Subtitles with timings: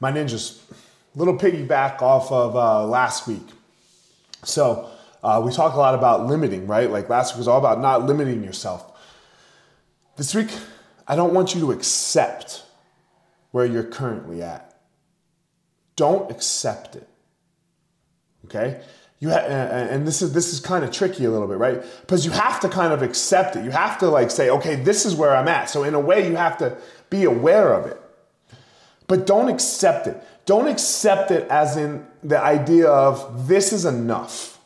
[0.00, 0.58] my ninjas,
[1.14, 3.46] little piggyback off of uh, last week.
[4.42, 4.90] So
[5.22, 6.90] uh, we talk a lot about limiting, right?
[6.90, 8.86] Like last week was all about not limiting yourself.
[10.16, 10.50] This week,
[11.06, 12.62] I don't want you to accept
[13.52, 14.78] where you're currently at.
[15.96, 17.08] Don't accept it.
[18.46, 18.80] Okay?
[19.18, 21.82] You ha- and this is this is kind of tricky a little bit, right?
[22.00, 23.64] Because you have to kind of accept it.
[23.64, 25.68] You have to like say, okay, this is where I'm at.
[25.68, 26.78] So in a way, you have to
[27.10, 28.00] be aware of it.
[29.10, 30.22] But don't accept it.
[30.46, 34.60] Don't accept it as in the idea of this is enough.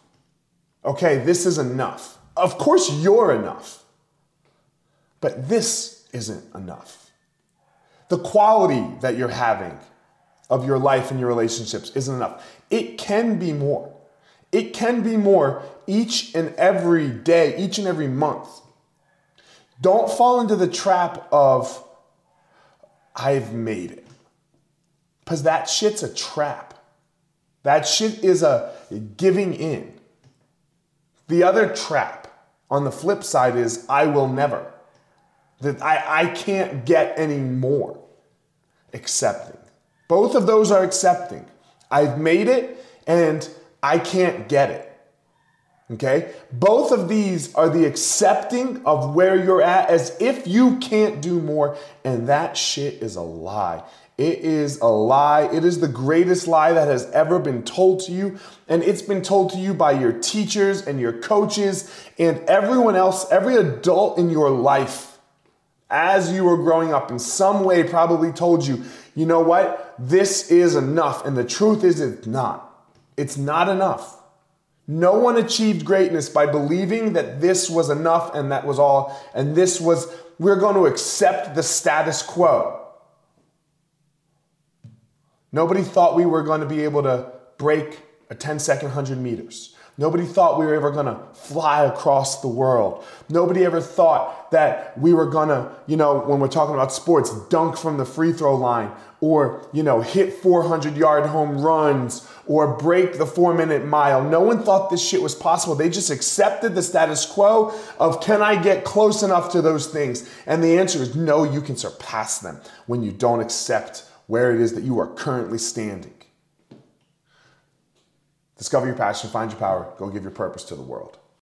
[0.85, 2.19] Okay, this is enough.
[2.37, 3.83] Of course, you're enough.
[5.23, 7.11] But this isn't enough.
[8.11, 9.79] The quality that you're having
[10.51, 12.47] of your life and your relationships isn't enough.
[12.69, 13.97] It can be more.
[14.53, 18.51] It can be more each and every day, each and every month.
[19.81, 21.83] Don't fall into the trap of,
[23.17, 24.07] I've made it.
[25.25, 26.75] Because that shit's a trap.
[27.63, 28.73] That shit is a
[29.17, 29.95] giving in.
[31.29, 32.29] The other trap
[32.71, 34.73] on the flip side is, I will never.
[35.61, 37.99] That I, I can't get any more.
[38.93, 39.59] Accepting.
[40.09, 41.47] Both of those are accepting.
[41.91, 43.49] I've made it and
[43.83, 44.94] I can't get it.
[45.91, 46.33] Okay?
[46.51, 51.41] Both of these are the accepting of where you're at as if you can't do
[51.41, 51.77] more.
[52.05, 53.83] And that shit is a lie.
[54.17, 55.43] It is a lie.
[55.53, 58.39] It is the greatest lie that has ever been told to you.
[58.69, 63.31] And it's been told to you by your teachers and your coaches and everyone else,
[63.31, 65.15] every adult in your life
[65.91, 68.83] as you were growing up in some way probably told you,
[69.15, 69.95] you know what?
[69.99, 71.25] This is enough.
[71.25, 72.89] And the truth is, it's not.
[73.17, 74.21] It's not enough.
[74.87, 79.55] No one achieved greatness by believing that this was enough and that was all, and
[79.55, 82.81] this was, we're going to accept the status quo.
[85.53, 89.74] Nobody thought we were going to be able to break a 10 second 100 meters.
[89.97, 93.05] Nobody thought we were ever gonna fly across the world.
[93.29, 97.77] Nobody ever thought that we were gonna, you know, when we're talking about sports, dunk
[97.77, 103.19] from the free throw line or, you know, hit 400 yard home runs or break
[103.19, 104.23] the four minute mile.
[104.23, 105.77] No one thought this shit was possible.
[105.77, 110.29] They just accepted the status quo of can I get close enough to those things?
[110.47, 114.61] And the answer is no, you can surpass them when you don't accept where it
[114.61, 116.24] is that you are currently standing.
[118.57, 121.19] Discover your passion, find your power, go give your purpose to the world.